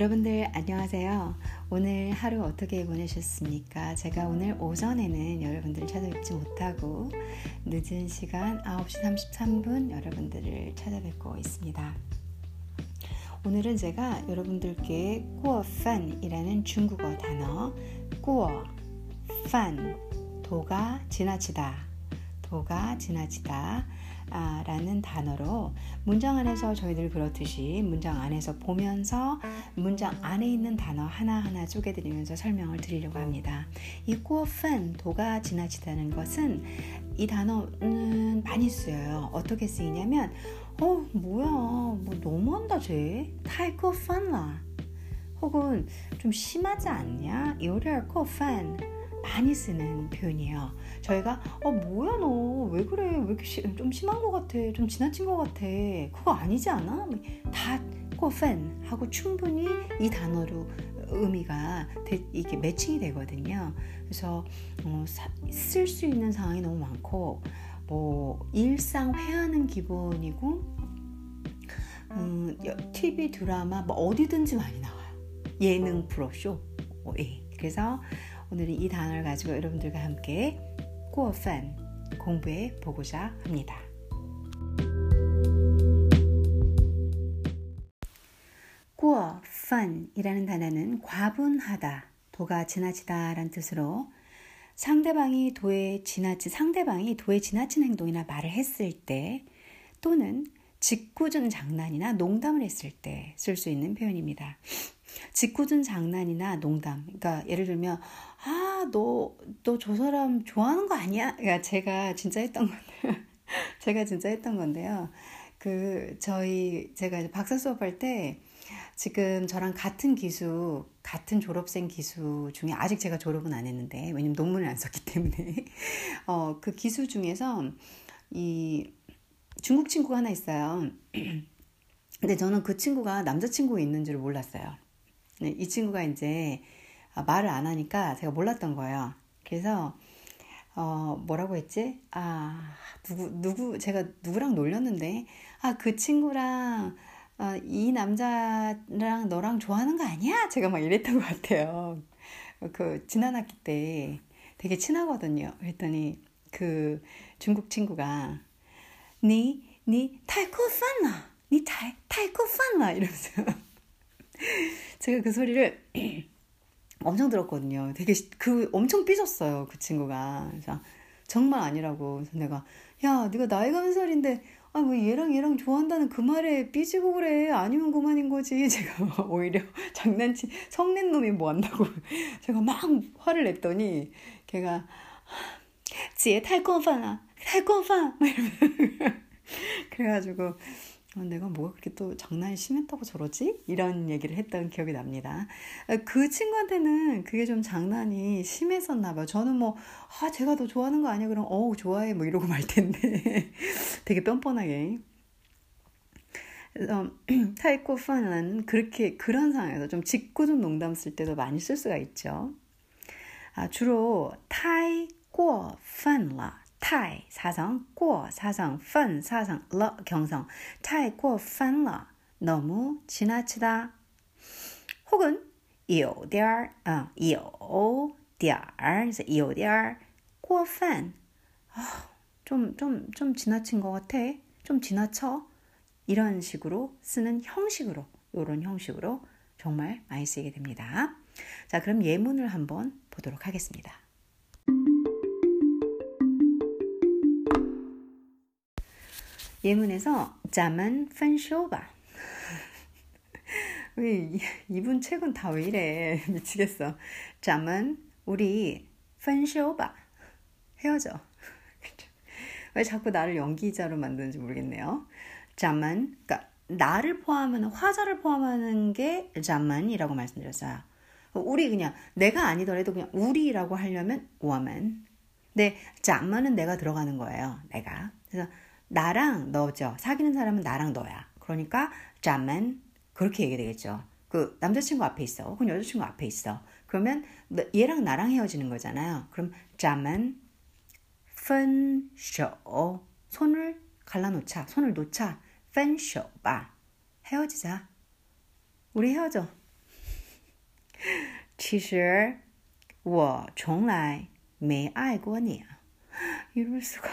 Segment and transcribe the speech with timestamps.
[0.00, 1.34] 여러분들 안녕하세요.
[1.68, 3.96] 오늘 하루 어떻게 보내셨습니까?
[3.96, 7.10] 제가 오늘 오전에는 여러분들을 찾아뵙지 못하고
[7.66, 11.94] 늦은 시간 9시 33분 여러분들을 찾아뵙고 있습니다.
[13.44, 17.74] 오늘은 제가 여러분들께 꾸어판이라는 중국어 단어
[18.22, 18.64] 꾸어
[19.52, 19.98] 판
[20.42, 21.74] 도가 지나치다
[22.40, 23.86] 도가 지나치다 아,
[24.30, 25.72] 라는 단어로
[26.04, 29.40] 문장 안에서 저희들 그렇듯이 문장 안에서 보면서
[29.74, 33.66] 문장 안에 있는 단어 하나하나 쪼개드리면서 설명을 드리려고 합니다.
[34.06, 36.62] 이 꾸어fen 도가 지나치다는 것은
[37.16, 39.30] 이 단어는 많이 쓰여요.
[39.32, 40.32] 어떻게 쓰이냐면
[40.80, 41.46] 어 뭐야?
[41.46, 43.30] 뭐 너무한다 쟤.
[43.44, 44.60] 타이코 판라
[45.42, 45.86] 혹은
[46.18, 47.58] 좀 심하지 않냐?
[47.62, 50.70] 요리할 코판 많이 쓰는 표현이에요.
[51.02, 55.26] 저희가 어 뭐야 너 왜 그래 왜 이렇게 시, 좀 심한 것 같아 좀 지나친
[55.26, 55.60] 것 같아
[56.12, 57.08] 그거 아니지 않아?
[57.52, 57.82] 다
[58.16, 59.66] 꼬fen 하고 충분히
[60.00, 60.66] 이 단어로
[61.08, 61.88] 의미가
[62.32, 63.74] 이게 매칭이 되거든요.
[64.04, 64.44] 그래서
[64.84, 65.04] 어,
[65.50, 67.42] 쓸수 있는 상황이 너무 많고
[67.86, 70.76] 뭐 일상 회하는 기본이고
[72.12, 72.56] 음,
[72.92, 75.00] TV 드라마 뭐 어디든지 많이 나와요.
[75.60, 76.60] 예능 프로쇼.
[77.04, 77.42] 어, 예.
[77.56, 78.00] 그래서
[78.52, 80.58] 오늘은 이 단어를 가지고 여러분들과 함께
[81.12, 81.76] 꾸어팬
[82.18, 83.76] 공부해 보고자 합니다.
[88.96, 94.10] 꾸어판이라는 단어는 과분하다, 도가 지나치다 라는 뜻으로
[94.74, 99.44] 상대방이 도에 지나치 상대방이 도에 지나친 행동이나 말을 했을 때
[100.00, 100.44] 또는
[100.80, 104.58] 직구준 장난이나 농담을 했을 때 쓸 수 있는 표현입니다.
[105.32, 107.02] 직구준 장난이나 농담.
[107.06, 108.00] 그러니까 예를 들면
[108.44, 111.36] 아, 너 너 저 사람 좋아하는 거 아니야?
[111.36, 113.24] 그러니까 제가 진짜 했던 건데요.
[113.80, 115.10] 제가 진짜 했던 건데요.
[115.58, 118.40] 그 저희 제가 박사 수업할 때
[118.96, 124.66] 지금 저랑 같은 기수, 같은 졸업생 기수 중에 아직 제가 졸업은 안 했는데 왜냐면 논문을
[124.68, 125.64] 안 썼기 때문에
[126.26, 127.64] 어, 그 기수 중에서
[128.30, 128.92] 이
[129.62, 130.90] 중국 친구가 하나 있어요.
[132.20, 134.74] 근데 저는 그 친구가 남자친구가 있는 줄 몰랐어요.
[135.40, 136.62] 네, 이 친구가 이제
[137.26, 139.14] 말을 안 하니까 제가 몰랐던 거예요.
[139.44, 139.96] 그래서
[140.74, 142.00] 어 뭐라고 했지?
[142.12, 145.26] 아 누구 누구 제가 누구랑 놀렸는데
[145.62, 146.96] 아 그 친구랑
[147.38, 150.48] 어, 이 남자랑 너랑 좋아하는 거 아니야?
[150.50, 152.02] 제가 막 이랬던 것 같아요.
[152.72, 154.20] 그 지난 학기 때
[154.58, 155.54] 되게 친하거든요.
[155.60, 156.20] 그랬더니
[156.50, 157.02] 그
[157.38, 158.40] 중국 친구가
[159.24, 161.24] 니你 타이코 판나?
[161.50, 162.92] 니 타이 타이코 판나?
[162.92, 163.42] 이러면서
[164.98, 165.78] 제가 그 소리를
[167.04, 167.92] 엄청 들었거든요.
[167.94, 169.66] 되게 그 엄청 삐졌어요.
[169.70, 170.48] 그 친구가.
[170.50, 170.80] 그래서
[171.26, 172.16] 정말 아니라고.
[172.16, 172.64] 그래서 내가
[173.04, 174.42] 야, 네가 나이가 몇 살인데
[174.72, 177.50] 아, 뭐 얘랑 얘랑 좋아한다는 그 말에 삐지고 그래.
[177.50, 178.68] 아니면 그만인 거지.
[178.68, 179.60] 제가 오히려
[179.94, 181.86] 장난치 성낸 놈이 뭐 한다고
[182.42, 182.80] 제가 막
[183.18, 184.12] 화를 냈더니
[184.46, 184.86] 걔가
[186.16, 189.22] 지에 탈거판아 탈거판 이러면
[189.90, 190.54] 그래가지고 어,
[191.16, 193.62] 내가 뭐가 그렇게 또 장난이 심했다고 저러지?
[193.66, 195.48] 이런 얘기를 했던 기억이 납니다.
[195.88, 199.26] 아, 그 친구한테는 그게 좀 장난이 심했었나 봐요.
[199.26, 199.76] 저는 뭐,
[200.22, 201.26] 아, 제가 더 좋아하는 거 아니야?
[201.26, 202.14] 그럼, 어우, 좋아해.
[202.14, 203.50] 뭐 이러고 말 텐데.
[204.04, 205.00] 되게 뻔뻔하게.
[206.72, 207.10] 그래서,
[207.58, 212.54] 타이코판은 그렇게, 그런 상황에서 좀 직구준 농담 쓸 때도 많이 쓸 수가 있죠.
[213.54, 215.80] 아, 주로 타이코판라.
[216.79, 220.47] 太 사성, 过 사성, 分 사성, 了 경성.
[220.81, 222.09] 太过分了.
[222.37, 223.91] 너무 지나치다.
[225.11, 225.41] 혹은
[225.87, 229.99] 有点儿, 어, 有点儿, 그래서 有点儿
[230.41, 231.13] 过分.
[231.73, 232.09] 아,
[232.43, 234.17] 좀, 좀, 좀 지나친 것 같아.
[234.63, 235.47] 좀 지나쳐.
[236.07, 239.21] 이런 식으로 쓰는 형식으로, 이런 형식으로
[239.57, 241.15] 정말 많이 쓰게 됩니다.
[241.67, 243.91] 자, 그럼 예문을 한번 보도록 하겠습니다.
[249.62, 251.80] 예문에서 짜만 펀쇼바
[253.96, 254.30] 왜
[254.68, 256.22] 이분 책은 다 왜 이래?
[256.28, 256.96] 미치겠어.
[257.40, 258.88] 짜만 우리
[259.22, 259.94] 펀쇼바
[260.78, 261.10] 헤어져.
[262.74, 265.06] 왜 자꾸 나를 연기자로 만드는지 모르겠네요.
[265.56, 270.78] 짜만 그러니까 나를 포함하는 화자를 포함하는 게 짜만이라고 말씀드렸어요.
[271.34, 275.04] 우리 그냥 내가 아니더라도 그냥 우리라고 하려면 워만
[275.52, 278.12] 근데 짜만은 내가 들어가는 거예요 내가.
[278.30, 278.48] 그래서
[278.89, 279.95] 나랑 너죠.
[279.99, 281.27] 사귀는 사람은 나랑 너야.
[281.39, 281.91] 그러니까
[282.21, 282.81] 잠만
[283.13, 284.03] 그렇게 얘기되겠죠.
[284.27, 285.43] 그 남자친구 앞에 있어.
[285.43, 286.61] 혹은 여자친구 앞에 있어.
[286.87, 287.23] 그러면
[287.73, 289.27] 얘랑 나랑 헤어지는 거잖아요.
[289.31, 290.39] 그럼 잠만
[291.47, 294.67] 펀쇼 손을 갈라놓자.
[294.67, 295.39] 손을 놓자.
[295.73, 296.73] 펀쇼바
[297.25, 297.87] 헤어지자.
[298.93, 299.47] 우리 헤어져.
[301.57, 302.39] 其实
[303.03, 304.27] 我从来
[304.57, 305.63] 没爱过你.
[306.53, 307.09] 이럴 수가.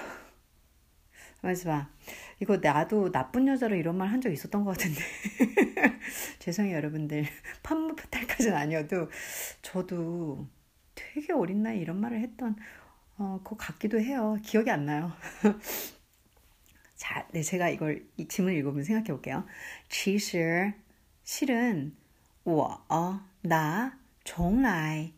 [1.40, 1.90] 맞아 봐.
[2.40, 5.00] 이거 나도 나쁜 여자로 이런 말 한 적 있었던 것 같은데.
[6.38, 7.24] 죄송해요, 여러분들.
[7.62, 9.10] 판무파탈까지는 아니어도,
[9.62, 10.46] 저도
[10.94, 12.56] 되게 어린 나이 이런 말을 했던,
[13.18, 14.38] 어, 그 같기도 해요.
[14.44, 15.12] 기억이 안 나요.
[16.96, 19.44] 자, 네, 제가 이걸, 이 질문을 읽어보면 생각해 볼게요.
[19.88, 20.72] 其实,
[21.24, 21.96] 실은,
[22.44, 25.12] 我, 어, 나, 从来,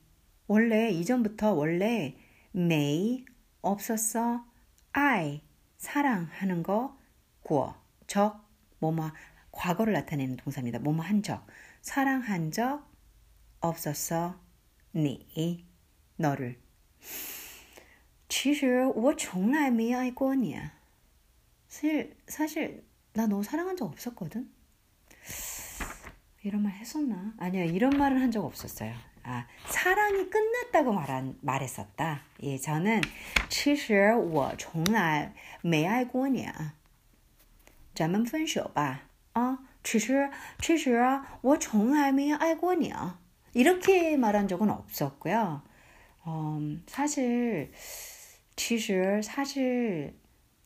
[0.46, 2.16] 원래, 이전부터 원래,
[2.54, 3.25] 没,
[3.62, 4.44] 없었어,
[4.92, 5.42] I,
[5.78, 6.96] 사랑하는 거,
[7.42, 7.75] 过,
[8.06, 8.44] 적,
[8.78, 9.12] 뭐뭐,
[9.52, 10.78] 과거를 나타내는 동사입니다.
[10.78, 11.46] 뭐뭐 한 적.
[11.82, 12.90] 사랑한 적
[13.60, 14.40] 없었어.
[14.94, 15.66] 니,
[16.16, 16.56] 너를.
[18.28, 20.58] 其实我从来没爱过你.
[21.69, 24.50] 사실, 사실, 나 너 사랑한 적 없었거든?
[26.42, 27.32] 이런 말 했었나?
[27.38, 28.92] 아니요, 이런 말을 한 적 없었어요.
[29.22, 32.20] 아, 사랑이 끝났다고 말한, 말했었다.
[32.42, 33.00] 예, 저는
[33.48, 36.75] 其实我从来没爱过你啊。
[37.94, 39.02] 咱们分手吧。
[39.32, 41.00] 啊，其实其实
[41.40, 43.19] 我从来没爱过你啊。
[43.54, 45.62] 이렇게 말한 적은 없었고요.
[46.25, 47.72] 어, 사실
[48.56, 50.14] 其实 사실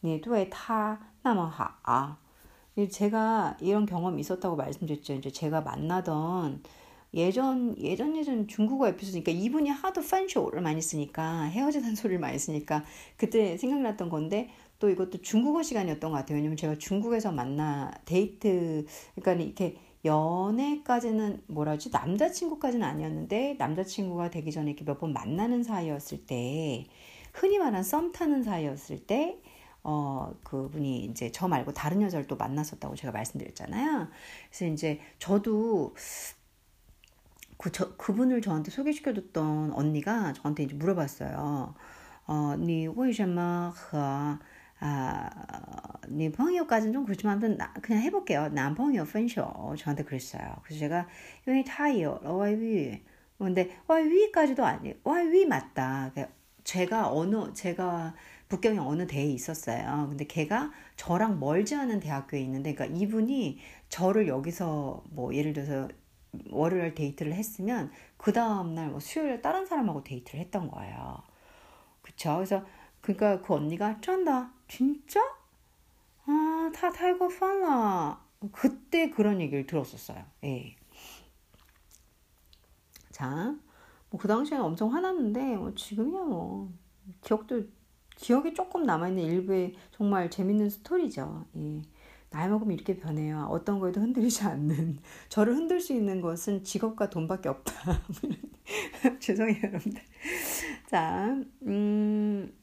[0.00, 2.16] 你对他那么好.
[2.90, 5.14] 제가 이런 경험이 있었다고 말씀드렸죠.
[5.14, 6.62] 이제 제가 만나던
[7.14, 12.84] 예전 예전 예전 중국어 에피소드니까 이분이 하도 판쇼를 많이 쓰니까 헤어지는 소리를 많이 쓰니까
[13.16, 16.36] 그때 생각났던 건데 또 이것도 중국어 시간이었던 것 같아요.
[16.36, 24.84] 왜냐면 제가 중국에서 만나 데이트 그러니까 이렇게 연애까지는 뭐라지 남자친구까지는 아니었는데 남자친구가 되기 전에 이렇게
[24.84, 26.86] 몇 번 만나는 사이였을 때
[27.32, 29.40] 흔히 말하는 썸 타는 사이였을 때
[29.82, 34.08] 어, 그분이 이제 저 말고 다른 여자를 또 만났었다고 제가 말씀드렸잖아요.
[34.50, 35.94] 그래서 이제 저도
[37.58, 41.74] 그, 저, 그분을 저한테 소개시켜줬던 언니가 저한테 이제 물어봤어요.
[42.28, 44.38] 어, 你为什么和
[44.80, 45.30] 아,
[46.08, 48.48] 女朋友까지는 좀 그렇지만 아무튼 나, 그냥 해볼게요.
[48.48, 50.56] 남朋友 分手 저한테 그랬어요.
[50.64, 51.06] 그래서 제가
[51.46, 53.00] 因为他有外遇
[53.38, 56.10] 근데 와위까지도 아니 와위 맞다.
[56.14, 58.15] 그러니까 제가 어느 제가
[58.49, 60.07] 북경에 어느 대에 있었어요.
[60.09, 65.87] 근데 걔가 저랑 멀지 않은 대학교에 있는데, 그러니까 이분이 저를 여기서 뭐 예를 들어서
[66.49, 71.21] 월요일 데이트를 했으면 그 다음 날 뭐 수요일 다른 사람하고 데이트를 했던 거예요.
[72.01, 72.35] 그쵸?
[72.35, 72.65] 그래서
[73.01, 75.19] 그러니까 그 언니가 真的假的?
[76.25, 78.21] 아, 他太过分了.
[78.51, 80.23] 그때 그런 얘기를 들었었어요.
[80.45, 80.75] 예.
[83.11, 83.55] 자,
[84.11, 86.71] 뭐 그 당시에는 엄청 화났는데 뭐 지금이야 뭐
[87.21, 87.63] 기억도
[88.15, 91.45] 기억에 조금 남아있는 일부의 정말 재밌는 스토리죠.
[91.57, 91.81] 예.
[92.29, 93.47] 나이 먹으면 이렇게 변해요.
[93.49, 94.99] 어떤 거에도 흔들리지 않는.
[95.29, 98.01] 저를 흔들 수 있는 것은 직업과 돈밖에 없다.
[99.19, 100.01] 죄송해요, 여러분들.
[100.87, 102.53] 자, 음,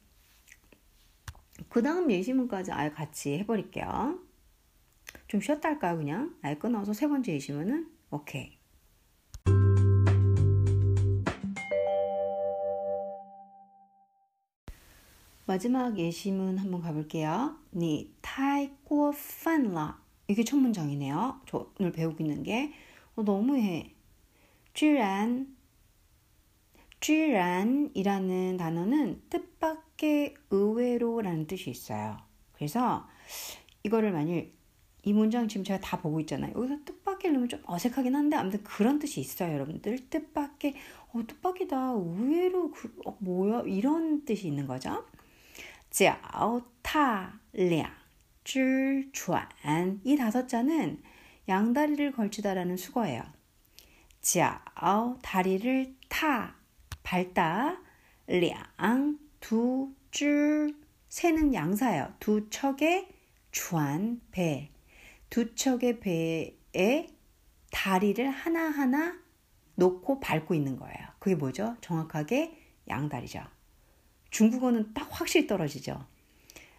[1.69, 4.19] 그 다음 예시문까지 아예 같이 해버릴게요.
[5.27, 6.35] 좀 쉬었다 할까요, 그냥?
[6.41, 8.58] 아예 끊어서 세 번째 예시면은, 오케이.
[15.58, 17.56] 마지막 예시문 한번 가볼게요.
[17.72, 19.12] 니 타이고
[19.44, 21.40] 판라 이게 첫 문장이네요.
[21.46, 22.72] 저 오늘 배우고 있는 게
[23.16, 23.94] 어, 너무해.
[24.74, 25.46] 居然
[27.00, 32.16] 居然이라는 단어는 뜻밖의 의외로라는 뜻이 있어요.
[32.54, 33.06] 그래서
[33.84, 34.52] 이거를 만일
[35.04, 36.54] 이 문장 지금 제가 다 보고 있잖아요.
[36.56, 40.08] 여기서 뜻밖의 넣으면 좀 어색하긴 한데 아무튼 그런 뜻이 있어요, 여러분들.
[40.08, 40.74] 뜻밖의
[41.12, 41.92] 어 뜻밖이다.
[41.92, 45.04] 의외로 그, 어, 뭐야 이런 뜻이 있는 거죠.
[45.90, 47.90] 脚踏两
[48.44, 51.02] 只船이 다섯 자는
[51.48, 53.22] 양다리를 걸치다라는 수거예요.
[54.20, 56.56] 脚 다리를 타
[57.02, 57.78] 밟다
[58.26, 60.74] 两두只
[61.08, 62.14] 새는 양사예요.
[62.18, 63.08] 두 척의
[63.52, 64.72] 주안 배.
[65.30, 67.06] 두 척의 배에
[67.70, 69.16] 다리를 하나하나
[69.76, 70.96] 놓고 밟고 있는 거예요.
[71.20, 71.76] 그게 뭐죠?
[71.80, 72.58] 정확하게
[72.88, 73.44] 양다리죠.
[74.30, 76.04] 중국어는 딱 확실히 떨어지죠.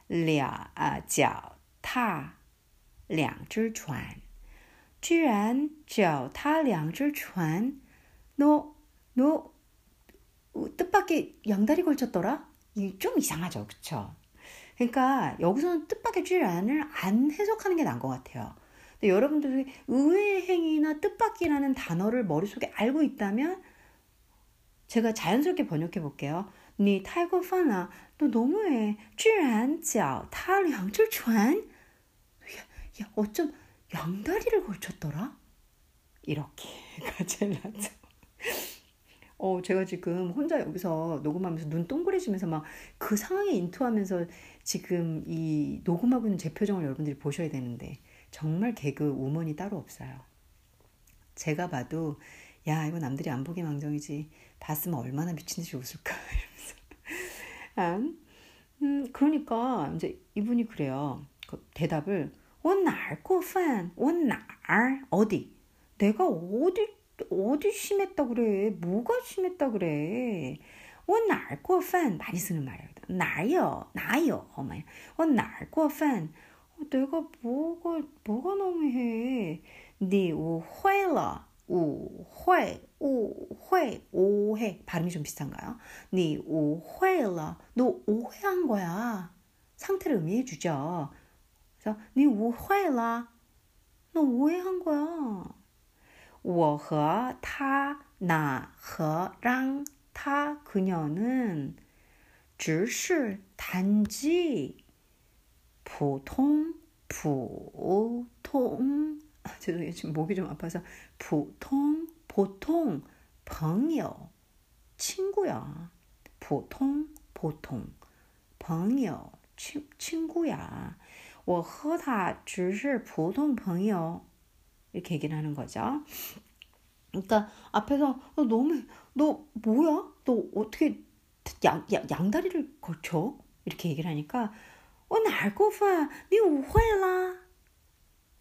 [0.07, 0.71] 两
[1.07, 2.35] 脚踏
[3.07, 4.21] 两只船
[5.01, 7.81] 居然脚踏两只船
[8.35, 8.75] 너
[9.15, 9.51] 너
[10.77, 12.47] 뜻밖의 양다리 걸쳤더라?
[12.99, 13.65] 좀 이상하죠.
[13.67, 14.13] 그쵸?
[14.75, 18.53] 그러니까 여기서는 뜻밖의 쥐란을 안 해석하는 게 나은 것 같아요.
[18.93, 23.63] 근데 여러분들이 의외의 행위나 뜻밖이라는 단어를 머릿속에 알고 있다면
[24.87, 26.51] 제가 자연스럽게 번역해 볼게요.
[26.79, 28.97] 你太过分了，너 너무해.
[29.15, 31.57] 居然脚踏两只船.
[31.57, 33.53] 야, 야, 어쩜
[33.93, 35.37] 양다리를 걸쳤더라?
[36.23, 37.91] 이렇게가 제일 낫죠.
[39.37, 42.63] 어, 제가 지금 혼자 여기서 녹음하면서 눈 동그래지면서 막
[42.97, 44.25] 그 상황에 인투하면서
[44.63, 47.99] 지금 이 녹음하고 있는 제 표정을 여러분들이 보셔야 되는데
[48.31, 50.19] 정말 개그 우먼이 따로 없어요.
[51.35, 52.19] 제가 봐도
[52.67, 56.15] 야 이거 남들이 안 보기 망정이지 봤으면 얼마나 미친 듯이 웃을까
[57.79, 58.13] 이러면서
[58.81, 62.31] 음 그러니까 이제 이분이 그래요 그 대답을
[62.63, 64.39] 원날过分원날
[65.09, 65.51] 어디
[65.97, 66.87] 내가 어디
[67.29, 70.57] 어디 심했다 그래 뭐가 심했다 그래
[71.07, 72.89] 我哪儿过分 많이 쓰는 말이에요.
[73.07, 74.49] 나요, 나요.
[74.55, 74.83] 어머니,
[75.17, 76.33] 我哪儿过分
[76.89, 79.61] 내가 뭐가 뭐가 너무해.
[79.99, 84.81] 네 우회了, 우회, 우회, 오해.
[84.85, 85.77] 발음이 좀 비슷한가요?
[86.11, 89.33] 네 우회了, 너 오해한 거야.
[89.75, 91.09] 상태를 의미해 주죠.
[91.79, 93.27] 그래서 네 우회了,
[94.13, 95.45] 너 오해한 거야.
[96.43, 99.83] 我和他那和让
[100.13, 101.75] 타 그녀는
[102.57, 104.77] 只是 단지
[105.83, 106.75] 普通
[107.07, 107.69] 보통
[109.19, 109.28] 아,
[109.59, 110.81] 죄송해요 지금 목이 좀 아파서
[111.17, 113.01] 보통 보통
[113.45, 114.29] 朋友
[114.97, 115.91] 친구야
[116.39, 117.87] 보통 보통
[118.59, 119.31] 朋友
[119.97, 120.97] 친구야
[121.45, 124.25] 我和他只是普通朋友
[124.93, 126.03] 이렇게 얘기를 하는 거죠.
[127.11, 128.81] 그러니까 앞에서 어, 너무
[129.13, 130.11] 너 뭐야?
[130.23, 131.03] 너 어떻게
[131.63, 133.37] 양, 양, 양다리를 걸쳐?
[133.65, 134.53] 이렇게 얘기를 하니까
[135.07, 137.38] 我哪儿过分你误会了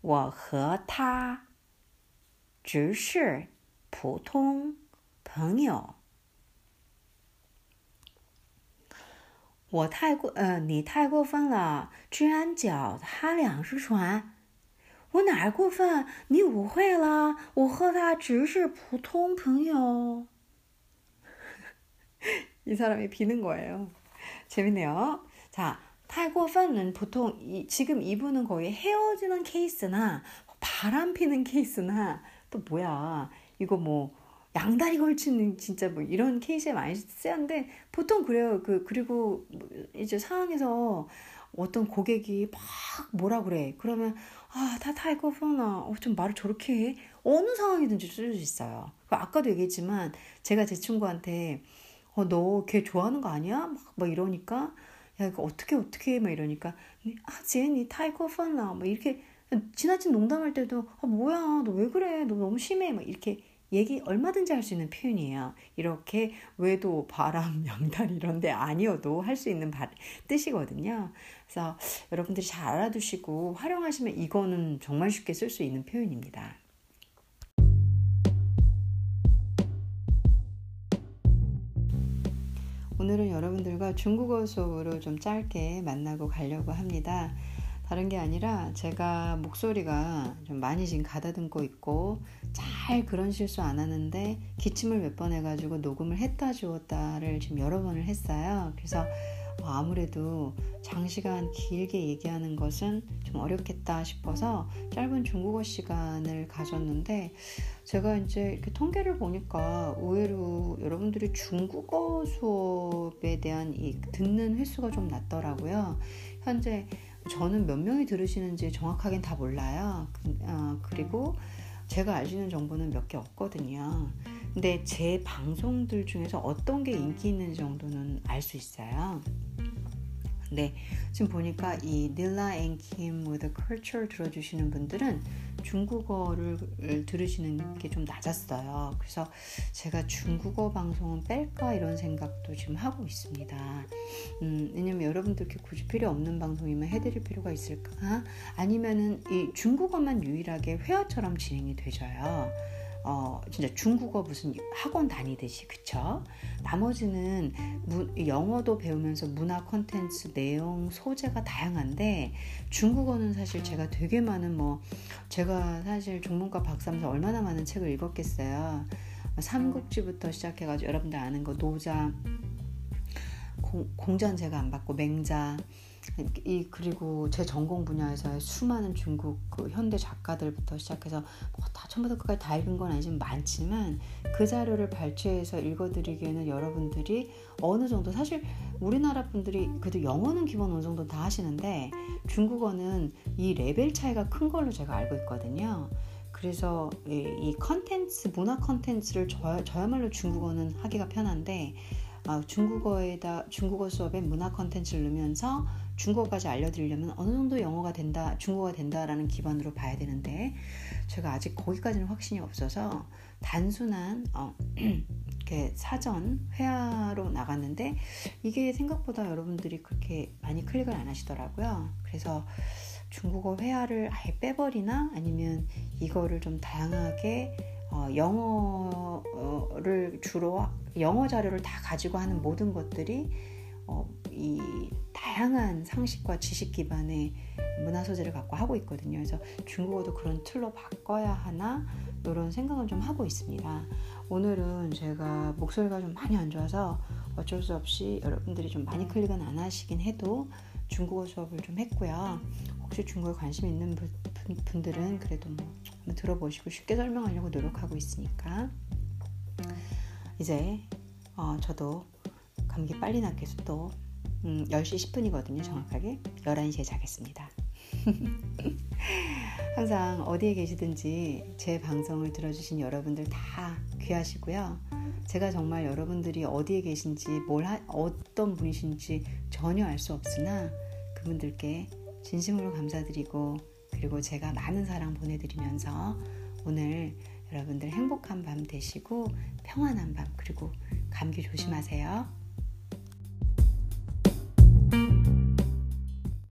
[0.00, 1.46] 我和他
[2.62, 3.48] 只是
[3.90, 4.76] 普通
[5.22, 5.94] 朋友。
[9.70, 14.36] 我太过，呃，你太过分了，居然脚踏两只船。
[15.12, 16.06] 我哪儿过分？
[16.28, 20.26] 你误会了，我和他只是普通朋友。
[22.66, 23.90] 이 사람이 비는 거예요.
[24.48, 25.20] 재밌네요.
[25.50, 25.78] 자,
[26.09, 30.23] 탈고펀은 보통 이, 지금 이분은 거의 헤어지는 케이스나
[30.59, 34.13] 바람 피는 케이스나 또 뭐야 이거 뭐
[34.55, 38.61] 양다리 걸치는 진짜 뭐 이런 케이스에 많이 쓰는데 보통 그래요.
[38.63, 39.45] 그 그리고
[39.95, 41.07] 이제 상황에서
[41.57, 42.61] 어떤 고객이 막
[43.11, 44.15] 뭐라 그래 그러면
[44.51, 48.91] 아다 탈고펀아 어, 좀 말을 저렇게 해 어느 상황이든지 쓸 수 있어요.
[49.07, 51.63] 그 아까도 얘기했지만 제가 제 친구한테
[52.15, 53.67] 어, 너 걔 좋아하는 거 아니야?
[53.67, 54.73] 막, 막 이러니까,
[55.21, 56.19] 야, 이거 어떻게, 어떻게 해?
[56.19, 56.75] 막 이러니까,
[57.23, 58.73] 아, 你太过分了.
[58.73, 59.21] 뭐 이렇게
[59.75, 63.39] 지나친 농담할 때도 아, 뭐야 너 왜 그래 너 너무 심해 막 이렇게
[63.71, 65.53] 얘기 얼마든지 할 수 있는 표현이에요.
[65.75, 69.89] 이렇게 외도, 바람, 양다리 이런데 아니어도 할 수 있는 바,
[70.27, 71.11] 뜻이거든요.
[71.45, 71.77] 그래서
[72.11, 76.55] 여러분들이 잘 알아두시고 활용하시면 이거는 정말 쉽게 쓸 수 있는 표현입니다.
[82.99, 87.33] 오늘은 여러분들과 중국어 수업으로 좀 짧게 만나고 가려고 합니다.
[87.87, 94.37] 다른 게 아니라 제가 목소리가 좀 많이 지금 가다듬고 있고 잘 그런 실수 안 하는데
[94.57, 98.73] 기침을 몇 번 해가지고 녹음을 했다 주었다를 지금 여러 번을 했어요.
[98.75, 99.05] 그래서
[99.63, 107.33] 아무래도 장시간 길게 얘기하는 것은 좀 어렵겠다 싶어서 짧은 중국어 시간을 가졌는데
[107.83, 115.99] 제가 이제 이렇게 통계를 보니까 의외로 여러분들이 중국어 수업에 대한 이 듣는 횟수가 좀 낮더라고요.
[116.43, 116.87] 현재
[117.29, 120.07] 저는 몇 명이 들으시는지 정확하게는 다 몰라요.
[120.41, 121.35] 어, 그리고
[121.89, 124.09] 제가 알 수 있는 정보는 몇 개 없거든요.
[124.53, 129.21] 근데 제 방송들 중에서 어떤 게 인기 있는 정도는 알 수 있어요.
[130.51, 130.73] 네,
[131.11, 135.21] 지금 보니까 이 닐라 앤킴 with culture 들어주시는 분들은
[135.61, 136.57] 중국어를
[137.05, 138.95] 들으시는 게 좀 낮았어요.
[138.99, 139.27] 그래서
[139.71, 143.57] 제가 중국어 방송은 뺄까 이런 생각도 지금 하고 있습니다.
[144.43, 148.23] 음, 왜냐면 여러분들께 굳이 필요 없는 방송이면 해드릴 필요가 있을까?
[148.55, 152.51] 아니면은 이 중국어만 유일하게 회화처럼 진행이 되져요.
[153.05, 156.23] 어, 진짜 중국어 무슨 학원 다니듯이 그쵸?
[156.63, 157.53] 나머지는
[157.85, 162.33] 무, 영어도 배우면서 문화 콘텐츠 내용 소재가 다양한데
[162.69, 164.81] 중국어는 사실 제가 되게 많은 뭐
[165.29, 168.85] 제가 사실 종문과 박사면서 얼마나 많은 책을 읽었겠어요.
[169.39, 172.11] 삼국지부터 시작해가지고 여러분들 아는 거 노자
[173.61, 175.57] 공, 공자는 제가 안 받고 맹자
[176.45, 181.23] 이 그리고 제 전공 분야에서의 수많은 중국 그 현대 작가들부터 시작해서
[181.57, 183.99] 뭐다 처음부터 끝까지 다 읽은 건 아니지만 많지만
[184.35, 188.43] 그 자료를 발췌해서 읽어드리기에는 여러분들이 어느 정도 사실
[188.79, 191.91] 우리나라 분들이 그래도 영어는 기본 어느 정도 다 하시는데
[192.27, 195.89] 중국어는 이 레벨 차이가 큰 걸로 제가 알고 있거든요.
[196.31, 201.75] 그래서 이 컨텐츠 문화 컨텐츠를 저, 저야말로 중국어는 하기가 편한데
[202.27, 205.65] 어, 중국어에다 중국어 수업에 문화 컨텐츠를 넣으면서
[205.99, 210.55] 중국어까지 알려드리려면 어느 정도 영어가 된다, 중국어가 된다라는 기반으로 봐야 되는데
[211.07, 213.05] 제가 아직 거기까지는 확신이 없어서
[213.41, 214.55] 단순한 어,
[215.35, 217.97] 이렇게 사전 회화로 나갔는데
[218.43, 221.89] 이게 생각보다 여러분들이 그렇게 많이 클릭을 안 하시더라고요.
[222.03, 222.45] 그래서
[223.09, 225.67] 중국어 회화를 아예 빼버리나 아니면
[225.99, 227.57] 이거를 좀 다양하게
[227.91, 229.41] 어, 영어를
[230.21, 230.65] 주로
[230.97, 233.29] 영어 자료를 다 가지고 하는 모든 것들이
[233.87, 234.07] 어,
[234.39, 237.33] 이 다양한 상식과 지식 기반의
[237.83, 239.17] 문화 소재를 갖고 하고 있거든요.
[239.17, 241.85] 그래서 중국어도 그런 틀로 바꿔야 하나
[242.25, 243.85] 이런 생각을 좀 하고 있습니다.
[244.29, 247.01] 오늘은 제가 목소리가 좀 많이 안 좋아서
[247.35, 250.49] 어쩔 수 없이 여러분들이 좀 많이 클릭은 안 하시긴 해도
[250.87, 252.39] 중국어 수업을 좀 했고요.
[252.81, 253.97] 혹시 중국에 관심 있는
[254.65, 258.71] 분들은 그래도 뭐 한번 들어보시고 쉽게 설명하려고 노력하고 있으니까
[260.39, 260.79] 이제
[261.35, 262.05] 어, 저도
[262.67, 263.91] 감기 빨리 해서 또
[264.45, 266.19] 음, 10시 10분이거든요 정확하게.
[266.45, 267.49] 11시에 자겠습니다.
[269.75, 274.79] 항상 어디에 계시든지 제 방송을 들어주신 여러분들 다 귀하시고요.
[275.27, 280.71] 제가 정말 여러분들이 어디에 계신지 뭘 하, 어떤 분이신지 전혀 알 수 없으나
[281.15, 281.87] 그분들께
[282.23, 283.57] 진심으로 감사드리고
[283.91, 286.17] 그리고 제가 많은 사랑 보내드리면서
[286.65, 287.15] 오늘
[287.51, 289.27] 여러분들 행복한 밤 되시고
[289.63, 290.71] 평안한 밤 그리고
[291.09, 292.38] 감기 조심하세요.